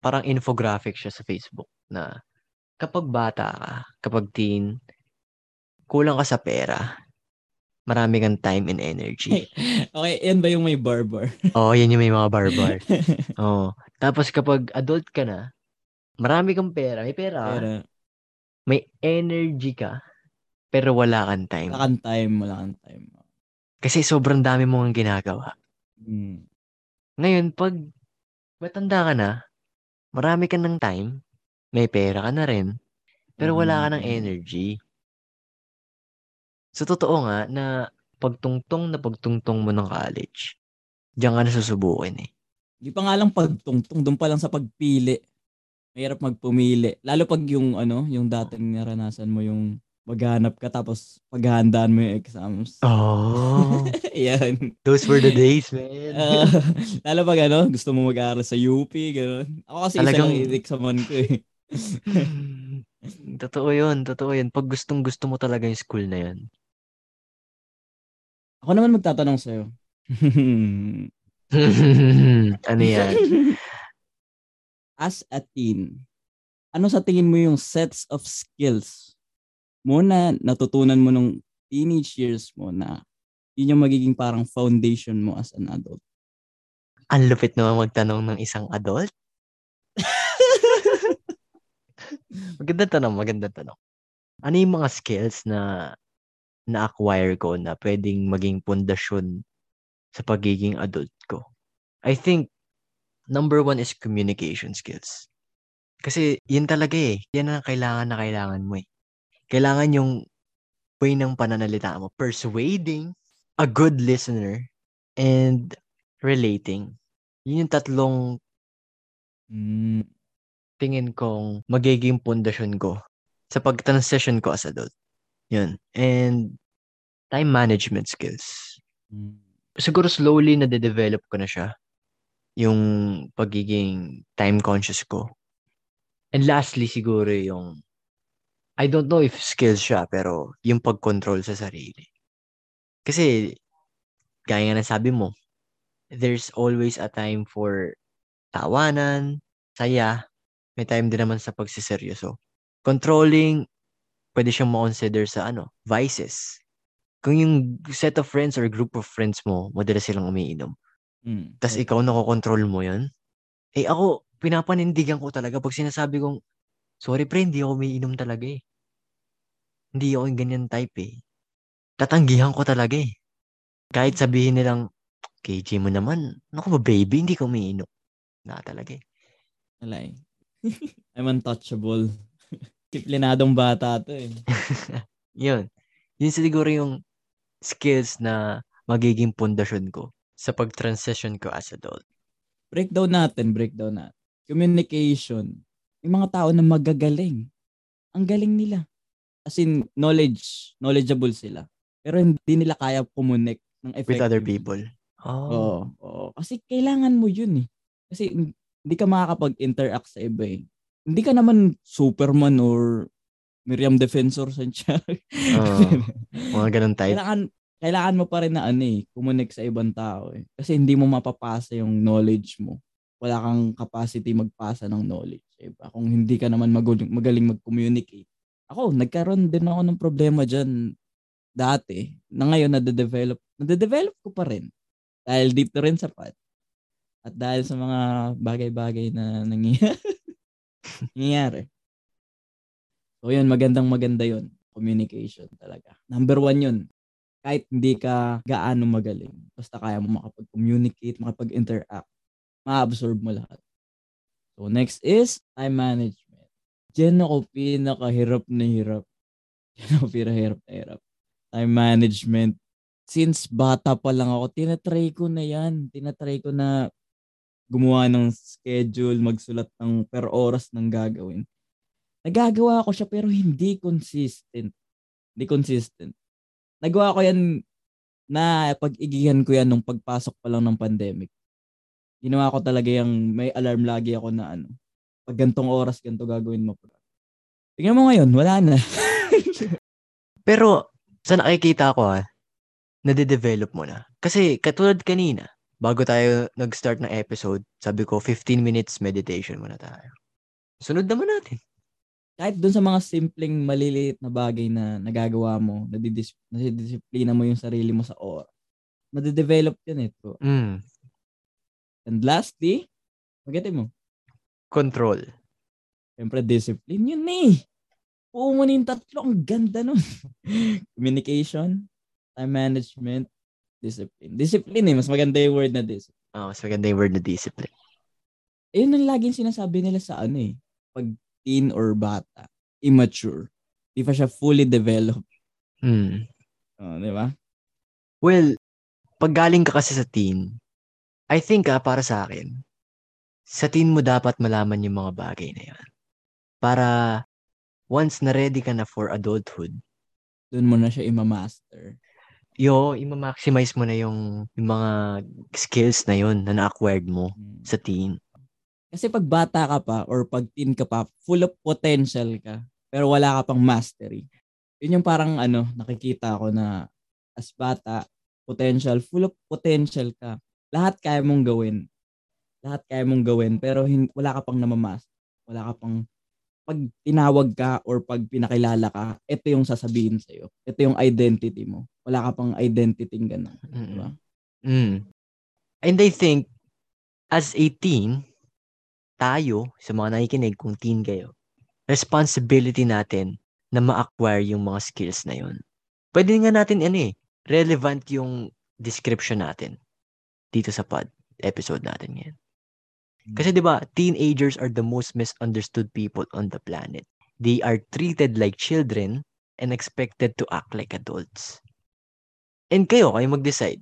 parang 0.03 0.27
infographic 0.27 0.99
siya 0.99 1.13
sa 1.13 1.23
Facebook 1.23 1.71
na 1.87 2.19
kapag 2.75 3.07
bata 3.07 3.47
ka, 3.53 3.71
kapag 4.03 4.33
teen, 4.33 4.81
kulang 5.87 6.17
ka 6.19 6.25
sa 6.25 6.41
pera, 6.41 6.99
marami 7.85 8.17
kang 8.17 8.41
time 8.41 8.73
and 8.73 8.81
energy. 8.81 9.45
okay, 9.95 10.19
yan 10.25 10.41
ba 10.41 10.49
yung 10.49 10.65
may 10.65 10.75
barbar? 10.75 11.29
Oo, 11.53 11.71
oh, 11.71 11.73
yan 11.77 11.93
yung 11.93 12.01
may 12.01 12.11
mga 12.11 12.27
barbar. 12.33 12.75
Oo. 13.45 13.77
Tapos 14.01 14.33
kapag 14.33 14.73
adult 14.73 15.05
ka 15.13 15.21
na, 15.21 15.53
marami 16.21 16.53
kang 16.53 16.71
pera, 16.71 17.01
may 17.01 17.17
pera 17.17 17.39
ka, 17.41 17.51
Pero, 17.57 17.69
may 18.69 18.85
energy 19.01 19.73
ka, 19.73 20.05
pero 20.69 20.93
wala 20.93 21.25
kang 21.25 21.49
time. 21.49 21.73
wala 21.73 21.81
kang 21.89 21.99
time, 21.99 22.33
wala 22.37 22.55
kang 22.61 22.75
time. 22.85 23.05
Kasi 23.81 24.05
sobrang 24.05 24.45
dami 24.45 24.69
mong 24.69 24.93
ginagawa. 24.93 25.57
Mm. 25.97 26.45
Ngayon, 27.17 27.45
pag 27.57 27.73
matanda 28.61 29.09
ka 29.09 29.13
na, 29.17 29.29
marami 30.13 30.45
ka 30.45 30.61
ng 30.61 30.77
time, 30.77 31.25
may 31.73 31.89
pera 31.89 32.29
ka 32.29 32.31
na 32.31 32.45
rin, 32.45 32.77
pero 33.33 33.57
wala 33.57 33.81
ka 33.89 33.97
ng 33.97 34.03
Mm. 34.05 34.13
energy. 34.21 34.67
So, 36.71 36.85
totoo 36.85 37.25
nga 37.25 37.49
na 37.49 37.65
pagtungtong 38.21 38.93
na 38.93 39.01
pagtungtong 39.01 39.59
mo 39.65 39.73
ng 39.73 39.89
college, 39.89 40.55
diyan 41.17 41.33
ka 41.35 41.41
na 41.41 41.51
susubukin 41.51 42.15
eh. 42.21 42.29
Di 42.81 42.89
pa 42.93 43.01
nga 43.05 43.17
lang 43.17 43.33
pagtungtong, 43.33 44.01
doon 44.05 44.17
pa 44.17 44.29
lang 44.29 44.37
sa 44.41 44.49
pagpili. 44.49 45.17
Mahirap 45.91 46.23
magpumili. 46.23 46.95
Lalo 47.03 47.27
pag 47.27 47.43
yung 47.43 47.75
ano, 47.75 48.07
yung 48.07 48.31
dating 48.31 48.79
naranasan 48.79 49.27
mo 49.27 49.43
yung 49.43 49.75
maghanap 50.07 50.55
ka 50.57 50.71
tapos 50.71 51.19
paghahandaan 51.27 51.91
mo 51.91 51.99
yung 51.99 52.15
exams. 52.15 52.79
Oh, 52.81 53.83
Yan. 54.15 54.73
those 54.87 55.03
were 55.05 55.19
the 55.19 55.35
days, 55.35 55.67
man. 55.75 56.15
Ah, 56.15 56.47
lalo 57.11 57.27
pag 57.27 57.51
ano, 57.51 57.67
gusto 57.67 57.91
mo 57.91 58.07
mag-aaral 58.07 58.41
sa 58.41 58.55
UP, 58.55 58.89
gano'n. 58.89 59.67
Ako 59.67 59.77
kasi 59.87 59.95
Talagang- 59.99 60.31
isa 60.31 60.39
lang 60.39 60.47
i-examan 60.47 60.97
ko 61.03 61.13
eh. 61.13 61.33
totoo 63.43 63.69
yun, 63.75 63.97
totoo 64.07 64.31
yun. 64.31 64.47
Pag 64.47 64.71
gustong 64.71 65.03
gusto 65.03 65.27
mo 65.27 65.35
talaga 65.35 65.67
yung 65.67 65.79
school 65.79 66.07
na 66.07 66.31
yun. 66.31 66.47
Ako 68.63 68.71
naman 68.73 68.95
magtatanong 68.95 69.39
sa'yo. 69.43 69.63
ano 72.63 72.81
yan? 72.83 73.13
As 75.01 75.25
a 75.33 75.41
teen, 75.41 76.05
ano 76.69 76.85
sa 76.85 77.01
tingin 77.01 77.25
mo 77.25 77.33
yung 77.33 77.57
sets 77.57 78.05
of 78.13 78.21
skills 78.21 79.17
mo 79.81 80.05
na 80.05 80.37
natutunan 80.37 81.01
mo 81.01 81.09
nung 81.09 81.41
teenage 81.73 82.21
years 82.21 82.53
mo 82.53 82.69
na 82.69 83.01
yun 83.57 83.73
yung 83.73 83.81
magiging 83.81 84.13
parang 84.13 84.45
foundation 84.45 85.17
mo 85.17 85.41
as 85.41 85.57
an 85.57 85.73
adult? 85.73 85.97
Ang 87.09 87.33
lupit 87.33 87.57
naman 87.57 87.81
magtanong 87.81 88.21
ng 88.29 88.37
isang 88.45 88.69
adult. 88.69 89.09
magandang 92.61 92.93
tanong, 92.93 93.13
magandang 93.17 93.53
tanong. 93.57 93.79
Ano 94.45 94.55
yung 94.55 94.77
mga 94.77 94.89
skills 94.93 95.49
na 95.49 95.91
na-acquire 96.69 97.41
ko 97.41 97.57
na 97.57 97.73
pwedeng 97.81 98.29
maging 98.29 98.61
pundasyon 98.61 99.41
sa 100.13 100.21
pagiging 100.21 100.77
adult 100.77 101.09
ko? 101.25 101.41
I 102.05 102.13
think 102.13 102.53
number 103.31 103.63
one 103.63 103.79
is 103.79 103.95
communication 103.95 104.75
skills. 104.75 105.31
Kasi 106.03 106.37
yun 106.51 106.67
talaga 106.67 106.99
eh. 106.99 107.23
Yan 107.31 107.47
ang 107.47 107.63
kailangan 107.63 108.11
na 108.11 108.19
kailangan 108.19 108.61
mo 108.67 108.75
eh. 108.75 108.85
Kailangan 109.47 109.95
yung 109.95 110.11
way 110.99 111.15
ng 111.15 111.39
pananalita 111.39 111.95
mo. 111.97 112.11
Persuading, 112.19 113.15
a 113.55 113.65
good 113.65 114.03
listener, 114.03 114.67
and 115.15 115.73
relating. 116.19 116.99
Yun 117.47 117.65
yung 117.65 117.71
tatlong 117.71 118.17
Mm, 119.51 120.07
tingin 120.79 121.11
kong 121.11 121.67
magiging 121.67 122.23
pundasyon 122.23 122.79
ko 122.79 122.95
sa 123.51 123.59
pag-transition 123.59 124.39
ko 124.39 124.55
as 124.55 124.63
adult. 124.63 124.95
Yun. 125.51 125.75
And 125.91 126.55
time 127.27 127.51
management 127.51 128.07
skills. 128.07 128.79
mm, 129.11 129.35
Siguro 129.75 130.07
slowly 130.07 130.55
na 130.55 130.71
de-develop 130.71 131.19
ko 131.27 131.35
na 131.35 131.47
siya. 131.47 131.75
Yung 132.59 132.79
pagiging 133.31 134.23
time 134.35 134.59
conscious 134.59 135.07
ko. 135.07 135.31
And 136.35 136.47
lastly, 136.47 136.87
siguro 136.87 137.31
yung 137.31 137.83
I 138.79 138.87
don't 138.89 139.07
know 139.11 139.21
if 139.21 139.37
skills 139.39 139.79
siya, 139.83 140.07
pero 140.09 140.55
yung 140.65 140.81
pag-control 140.81 141.43
sa 141.45 141.53
sarili. 141.55 142.07
Kasi, 143.05 143.53
gaya 144.47 144.71
nga 144.71 144.77
ng 144.81 144.87
sabi 144.87 145.09
mo, 145.13 145.33
there's 146.11 146.51
always 146.55 146.97
a 147.01 147.07
time 147.11 147.45
for 147.47 147.93
tawanan, 148.55 149.41
saya, 149.77 150.25
may 150.77 150.85
time 150.87 151.09
din 151.11 151.23
naman 151.25 151.39
sa 151.41 151.51
pagsiseryoso. 151.55 152.37
Controlling, 152.85 153.67
pwede 154.37 154.49
siyang 154.53 154.71
ma-consider 154.73 155.25
sa 155.29 155.49
ano, 155.51 155.71
vices. 155.87 156.59
Kung 157.25 157.37
yung 157.39 157.55
set 157.91 158.17
of 158.21 158.27
friends 158.29 158.57
or 158.57 158.67
group 158.71 158.95
of 158.97 159.05
friends 159.07 159.41
mo, 159.47 159.71
madalas 159.75 160.07
silang 160.07 160.29
umiinom, 160.29 160.73
mm. 161.25 161.61
tas 161.61 161.75
Okay. 161.77 161.85
ikaw 161.85 161.99
nakokontrol 162.01 162.63
mo 162.69 162.81
yun, 162.85 163.09
eh 163.77 163.85
ako, 163.87 164.25
pinapanindigan 164.41 165.21
ko 165.21 165.29
talaga 165.31 165.61
pag 165.61 165.75
sinasabi 165.75 166.19
kong, 166.21 166.41
sorry 167.01 167.25
pre, 167.29 167.45
hindi 167.45 167.61
ako 167.63 167.77
umiinom 167.77 168.13
talaga 168.17 168.45
eh. 168.47 168.61
Hindi 169.91 170.15
ako 170.15 170.23
yung 170.31 170.39
ganyan 170.39 170.65
type 170.71 170.95
eh. 171.03 171.13
Tatanggihan 171.99 172.55
ko 172.55 172.63
talaga 172.63 172.95
eh. 172.95 173.11
Kahit 173.91 174.17
sabihin 174.19 174.59
nilang, 174.59 174.91
KJ 175.43 175.81
mo 175.81 175.89
naman, 175.91 176.39
naku 176.53 176.77
ba 176.77 176.81
baby, 176.81 177.25
hindi 177.25 177.35
ka 177.35 177.45
umiinom. 177.49 177.87
Na 178.47 178.61
talaga 178.63 178.95
eh. 178.95 179.03
Wala 179.83 179.97
eh. 180.05 180.13
I'm 181.17 181.27
untouchable. 181.27 182.07
Kiplinadong 182.93 183.53
bata 183.55 183.99
to 184.03 184.13
eh. 184.15 184.31
Yun. 185.47 185.67
Yun 186.21 186.31
siguro 186.31 186.69
yung 186.69 186.93
skills 187.61 188.21
na 188.21 188.61
magiging 188.87 189.33
pundasyon 189.35 189.89
ko 189.93 190.11
sa 190.41 190.57
pag-transition 190.57 191.37
ko 191.37 191.53
as 191.53 191.69
adult. 191.69 192.01
Breakdown 192.73 193.13
natin, 193.13 193.53
breakdown 193.53 194.01
natin. 194.01 194.17
Communication. 194.49 195.61
Yung 196.01 196.13
mga 196.17 196.33
tao 196.33 196.49
na 196.49 196.65
magagaling. 196.65 197.45
Ang 198.17 198.25
galing 198.25 198.57
nila. 198.57 198.89
As 199.45 199.61
in, 199.61 199.85
knowledge. 199.93 200.73
Knowledgeable 200.81 201.29
sila. 201.37 201.69
Pero 202.01 202.17
hindi 202.17 202.53
nila 202.57 202.73
kaya 202.73 203.05
kumonek 203.05 203.61
ng 203.85 203.93
effective. 203.93 204.17
With 204.17 204.25
other 204.25 204.41
people. 204.41 204.81
Oo. 205.29 205.53
Oh. 205.53 205.79
oo. 206.01 206.25
Kasi 206.33 206.57
kailangan 206.65 207.13
mo 207.13 207.29
yun 207.29 207.61
eh. 207.61 207.67
Kasi 208.09 208.33
hindi 208.33 208.95
ka 208.97 209.05
makakapag-interact 209.05 210.09
sa 210.09 210.25
iba 210.25 210.43
eh. 210.49 210.65
Hindi 211.05 211.21
ka 211.21 211.37
naman 211.37 211.77
Superman 211.85 212.57
or 212.57 213.05
Miriam 213.69 213.93
Defensor 214.01 214.49
Santiago. 214.49 215.05
Oo. 215.61 216.01
Mga 216.33 216.67
ganun 216.73 216.97
type. 216.97 217.13
kailangan 217.13 217.41
kailangan 217.81 218.13
mo 218.13 218.29
pa 218.29 218.45
rin 218.45 218.53
na 218.53 218.69
ano 218.69 218.85
eh, 218.85 219.09
kumonek 219.09 219.49
sa 219.49 219.65
ibang 219.65 219.89
tao 219.89 220.29
eh. 220.37 220.45
Kasi 220.53 220.77
hindi 220.77 220.93
mo 220.93 221.09
mapapasa 221.09 221.73
yung 221.73 222.05
knowledge 222.05 222.61
mo. 222.61 222.77
Wala 223.17 223.41
kang 223.41 223.73
capacity 223.73 224.37
magpasa 224.37 224.85
ng 224.85 225.01
knowledge. 225.01 225.41
Diba? 225.57 225.89
Kung 225.89 226.05
hindi 226.05 226.37
ka 226.37 226.45
naman 226.45 226.69
magaling, 226.69 227.09
magaling 227.09 227.57
mag-communicate. 227.57 228.29
Ako, 228.69 228.93
nagkaroon 228.93 229.49
din 229.49 229.65
ako 229.65 229.81
ng 229.81 229.97
problema 229.97 230.45
dyan 230.45 230.93
dati. 231.57 232.13
Na 232.29 232.53
ngayon, 232.53 232.69
nade-develop. 232.77 233.41
Nade-develop 233.57 234.13
ko 234.21 234.29
pa 234.29 234.45
rin. 234.45 234.69
Dahil 235.25 235.49
na 235.53 235.81
rin 235.81 235.97
sa 235.97 236.09
pat. 236.09 236.37
At 237.25 237.33
dahil 237.33 237.65
sa 237.65 237.73
mga 237.77 237.99
bagay-bagay 238.37 239.09
na 239.09 239.41
nangyayari. 241.17 241.65
So 243.21 243.33
yun, 243.33 243.49
magandang 243.49 243.89
maganda 243.89 244.25
yun. 244.25 244.53
Communication 244.73 245.49
talaga. 245.57 245.97
Number 246.09 246.37
one 246.37 246.61
yun 246.61 246.77
kahit 247.41 247.65
hindi 247.73 247.97
ka 247.97 248.45
gaano 248.45 248.85
magaling, 248.85 249.33
basta 249.57 249.81
kaya 249.81 249.97
mo 249.97 250.21
makapag-communicate, 250.21 251.17
makapag-interact, 251.17 252.05
ma-absorb 252.61 253.17
mo 253.17 253.33
lahat. 253.33 253.59
So 254.53 254.69
next 254.69 255.01
is 255.01 255.41
time 255.57 255.81
management. 255.81 256.49
Diyan 256.93 257.17
ako 257.25 257.49
pinakahirap 257.49 258.45
na 258.45 258.65
hirap. 258.69 259.03
Diyan 259.77 259.91
ako 259.97 260.05
pinakahirap 260.13 260.59
na 260.69 260.71
hirap. 260.71 260.99
Time 261.49 261.73
management. 261.73 262.53
Since 263.09 263.49
bata 263.49 263.97
pa 263.97 264.13
lang 264.13 264.29
ako, 264.29 264.45
tinatry 264.53 265.09
ko 265.09 265.25
na 265.25 265.41
yan. 265.41 265.89
Tinatry 265.89 266.45
ko 266.45 266.53
na 266.53 266.93
gumawa 267.65 268.05
ng 268.05 268.29
schedule, 268.29 269.17
magsulat 269.17 269.67
ng 269.81 270.05
per 270.05 270.29
oras 270.29 270.69
ng 270.69 270.93
gagawin. 270.93 271.41
Nagagawa 272.21 272.85
ko 272.85 272.93
siya 272.93 273.09
pero 273.09 273.33
hindi 273.33 273.81
consistent. 273.81 274.69
Hindi 275.33 275.45
consistent 275.49 276.13
nagawa 276.81 277.15
ko 277.15 277.19
yan 277.21 277.61
na 278.31 278.73
pag-igihan 278.75 279.45
ko 279.45 279.53
yan 279.53 279.69
nung 279.69 279.85
pagpasok 279.85 280.35
pa 280.41 280.47
lang 280.49 280.65
ng 280.65 280.79
pandemic. 280.79 281.29
Ginawa 282.21 282.53
ko 282.53 282.61
talaga 282.61 282.89
yung 282.89 283.33
may 283.33 283.49
alarm 283.53 283.83
lagi 283.85 284.17
ako 284.17 284.29
na 284.33 284.55
ano, 284.55 284.67
pag 285.25 285.37
gantong 285.37 285.69
oras, 285.69 286.01
ganto 286.01 286.25
gagawin 286.25 286.65
mo. 286.65 286.77
Tingnan 287.77 287.97
mo 287.97 288.09
ngayon, 288.09 288.29
wala 288.33 288.61
na. 288.61 288.75
Pero, 290.47 290.93
sa 291.21 291.37
nakikita 291.37 291.93
ko 291.93 292.17
ah, 292.17 292.25
nade-develop 293.05 293.73
mo 293.73 293.85
na. 293.85 294.05
Kasi 294.21 294.57
katulad 294.61 295.01
kanina, 295.01 295.49
bago 295.81 296.05
tayo 296.05 296.45
nag-start 296.57 297.01
ng 297.01 297.09
episode, 297.09 297.65
sabi 297.81 298.05
ko 298.05 298.21
15 298.21 298.61
minutes 298.61 299.01
meditation 299.01 299.57
muna 299.57 299.77
tayo. 299.81 300.13
Sunod 300.81 301.09
naman 301.09 301.29
natin. 301.29 301.57
Kahit 302.41 302.57
dun 302.57 302.73
sa 302.73 302.81
mga 302.81 302.97
simpleng 303.05 303.53
maliliit 303.61 304.17
na 304.17 304.33
bagay 304.33 304.65
na 304.65 304.97
nagagawa 304.97 305.61
mo, 305.61 305.85
nadidis- 305.85 306.33
nadidisiplina 306.49 307.37
mo 307.37 307.45
yung 307.45 307.59
sarili 307.59 307.93
mo 307.93 308.01
sa 308.01 308.17
oras, 308.17 308.49
nade-develop 309.13 309.77
yan 309.85 310.09
eh. 310.09 310.11
Bro. 310.17 310.41
Mm. 310.41 310.81
And 312.09 312.17
lastly, 312.25 312.89
magatin 313.45 313.77
mo, 313.77 313.85
Control. 314.71 315.19
Siyempre, 316.15 316.39
discipline 316.39 317.03
yun 317.11 317.27
eh. 317.27 317.59
Oo 318.31 318.55
mo 318.55 318.63
yung 318.63 318.87
tatlo. 318.87 319.27
Ang 319.27 319.43
ganda 319.43 319.83
nun. 319.83 319.99
Communication, 320.95 321.91
time 322.31 322.51
management, 322.55 323.27
discipline. 323.83 324.33
Discipline 324.39 324.85
eh. 324.87 324.95
Mas 324.95 325.11
maganda 325.11 325.43
yung 325.43 325.59
word 325.59 325.75
na 325.75 325.83
discipline. 325.83 326.23
Oh, 326.31 326.47
mas 326.55 326.63
maganda 326.63 326.87
yung 326.87 326.99
word 327.03 327.11
na 327.11 327.19
discipline. 327.19 327.75
Eh, 328.71 328.87
yun 328.87 328.95
ang 328.95 329.03
laging 329.11 329.35
sinasabi 329.35 329.83
nila 329.83 329.99
sa 329.99 330.23
ano 330.23 330.39
eh. 330.39 330.55
Pag 330.95 331.11
teen 331.41 331.69
or 331.71 331.93
bata, 331.93 332.47
immature. 332.81 333.49
Di 333.91 334.01
pa 334.01 334.11
siya 334.11 334.29
fully 334.29 334.63
developed. 334.63 335.27
Mm. 335.83 336.25
Oh, 336.79 336.97
di 336.97 337.11
ba? 337.11 337.29
Well, 338.21 338.53
pag 339.17 339.33
galing 339.33 339.65
ka 339.65 339.77
kasi 339.77 339.93
sa 339.93 340.05
teen, 340.05 340.57
I 341.27 341.39
think 341.39 341.69
ah, 341.69 341.81
para 341.81 342.01
sa 342.01 342.25
akin, 342.25 342.61
sa 343.43 343.67
teen 343.67 343.91
mo 343.91 343.99
dapat 343.99 344.37
malaman 344.37 344.85
yung 344.85 344.97
mga 344.97 345.11
bagay 345.13 345.51
na 345.53 345.73
yan. 345.73 345.85
Para 346.61 346.87
once 347.89 348.21
na 348.21 348.31
ready 348.31 348.61
ka 348.61 348.71
na 348.71 348.85
for 348.85 349.09
adulthood, 349.11 349.73
Doon 350.51 350.67
mo 350.67 350.75
na 350.75 350.91
siya 350.91 351.07
imamaster. 351.07 351.95
yo, 352.59 352.91
ima-maximize 352.93 353.73
mo 353.73 353.87
na 353.87 353.95
yung, 353.95 354.43
yung 354.53 354.67
mga 354.67 354.91
skills 355.55 356.03
na 356.05 356.19
yun 356.19 356.43
na 356.43 356.51
na-acquired 356.53 357.07
mo 357.07 357.31
Hmm. 357.33 357.63
sa 357.63 357.79
teen. 357.79 358.19
Kasi 358.91 359.07
pag 359.07 359.23
bata 359.23 359.63
ka 359.63 359.79
pa 359.79 360.03
or 360.05 360.27
pag 360.27 360.43
teen 360.51 360.75
ka 360.75 360.83
pa, 360.83 361.07
full 361.23 361.47
of 361.47 361.55
potential 361.63 362.35
ka, 362.43 362.59
pero 362.91 363.07
wala 363.07 363.39
ka 363.39 363.55
pang 363.55 363.63
mastery. 363.63 364.27
Yun 364.83 364.99
yung 364.99 365.05
parang 365.05 365.39
ano, 365.39 365.63
nakikita 365.79 366.35
ko 366.35 366.51
na 366.51 366.91
as 367.39 367.55
bata, 367.55 368.03
potential, 368.43 368.99
full 368.99 369.31
of 369.31 369.33
potential 369.47 370.11
ka. 370.19 370.35
Lahat 370.75 370.99
kaya 370.99 371.23
mong 371.23 371.47
gawin. 371.47 371.87
Lahat 372.59 372.83
kaya 372.91 373.07
mong 373.07 373.23
gawin, 373.23 373.53
pero 373.63 373.87
hin- 373.87 374.11
wala 374.11 374.35
ka 374.35 374.43
pang 374.43 374.59
namamaster. 374.59 375.07
Wala 375.47 375.71
ka 375.71 375.73
pang 375.79 376.03
pag 376.67 376.79
tinawag 377.01 377.49
ka 377.57 377.81
or 377.87 378.03
pag 378.05 378.21
pinakilala 378.27 378.91
ka, 378.93 379.17
ito 379.25 379.45
yung 379.49 379.65
sasabihin 379.65 380.21
sa'yo. 380.21 380.47
Ito 380.67 380.79
yung 380.83 380.97
identity 380.99 381.65
mo. 381.65 381.89
Wala 382.05 382.27
ka 382.29 382.31
pang 382.37 382.53
identity 382.59 383.17
ng 383.17 383.29
ganun. 383.29 383.57
Mm. 383.65 383.87
Diba? 383.87 384.07
Mm. 384.61 384.93
And 385.81 385.97
I 385.97 386.09
think, 386.13 386.45
as 387.33 387.57
a 387.57 387.65
teen, 387.81 388.21
tayo, 389.21 389.69
sa 389.77 389.93
mga 389.93 390.17
nakikinig 390.17 390.57
kung 390.57 390.73
teen 390.73 391.05
kayo, 391.05 391.37
responsibility 391.85 392.81
natin 392.81 393.37
na 393.69 393.77
ma-acquire 393.77 394.41
yung 394.41 394.65
mga 394.65 394.81
skills 394.81 395.29
na 395.29 395.37
yun. 395.37 395.61
Pwede 396.09 396.33
nga 396.41 396.49
natin, 396.49 396.81
ano 396.81 396.97
eh, 396.97 397.13
relevant 397.45 398.01
yung 398.09 398.49
description 398.81 399.45
natin 399.45 399.77
dito 400.49 400.73
sa 400.73 400.81
pod 400.81 401.07
episode 401.45 401.85
natin 401.85 402.17
ngayon. 402.17 402.37
Kasi 403.37 403.53
'di 403.53 403.61
ba, 403.61 403.85
teenagers 403.93 404.57
are 404.57 404.69
the 404.69 404.83
most 404.83 405.13
misunderstood 405.13 405.93
people 405.93 406.25
on 406.33 406.49
the 406.49 406.57
planet. 406.65 407.05
They 407.37 407.61
are 407.61 407.77
treated 407.93 408.37
like 408.37 408.57
children 408.57 409.21
and 409.61 409.69
expected 409.69 410.37
to 410.41 410.45
act 410.49 410.73
like 410.73 410.93
adults. 410.93 411.61
And 412.73 412.89
kayo, 412.89 413.13
kayo 413.13 413.29
mag-decide. 413.29 413.81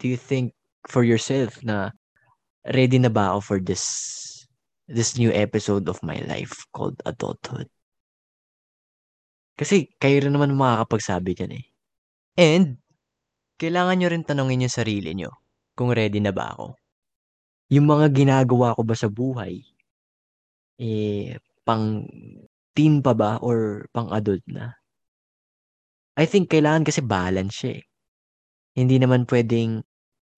Do 0.00 0.08
you 0.08 0.16
think 0.16 0.56
for 0.88 1.04
yourself 1.04 1.60
na 1.60 1.92
ready 2.64 2.96
na 2.96 3.12
ba 3.12 3.36
ako 3.36 3.40
for 3.44 3.58
this 3.60 3.84
this 4.88 5.20
new 5.20 5.28
episode 5.30 5.86
of 5.86 6.00
my 6.00 6.18
life 6.24 6.64
called 6.72 6.96
adulthood? 7.04 7.68
Kasi 9.58 9.92
kayo 10.00 10.24
rin 10.24 10.32
naman 10.32 10.56
makakapagsabi 10.56 11.34
dyan 11.36 11.52
eh. 11.60 11.66
And, 12.38 12.78
kailangan 13.58 13.98
nyo 13.98 14.08
rin 14.08 14.24
tanongin 14.24 14.64
yung 14.64 14.72
sarili 14.72 15.10
nyo 15.12 15.34
kung 15.74 15.90
ready 15.90 16.22
na 16.22 16.30
ba 16.30 16.54
ako. 16.54 16.78
Yung 17.74 17.84
mga 17.90 18.14
ginagawa 18.14 18.72
ko 18.78 18.82
ba 18.86 18.96
sa 18.96 19.10
buhay, 19.10 19.60
eh, 20.78 21.36
pang 21.66 22.06
teen 22.72 23.02
pa 23.02 23.12
ba 23.12 23.42
or 23.42 23.90
pang 23.90 24.08
adult 24.14 24.46
na? 24.46 24.78
I 26.14 26.24
think 26.24 26.48
kailangan 26.48 26.86
kasi 26.86 27.02
balance 27.02 27.58
eh. 27.66 27.82
Hindi 28.78 29.02
naman 29.02 29.26
pwedeng 29.26 29.82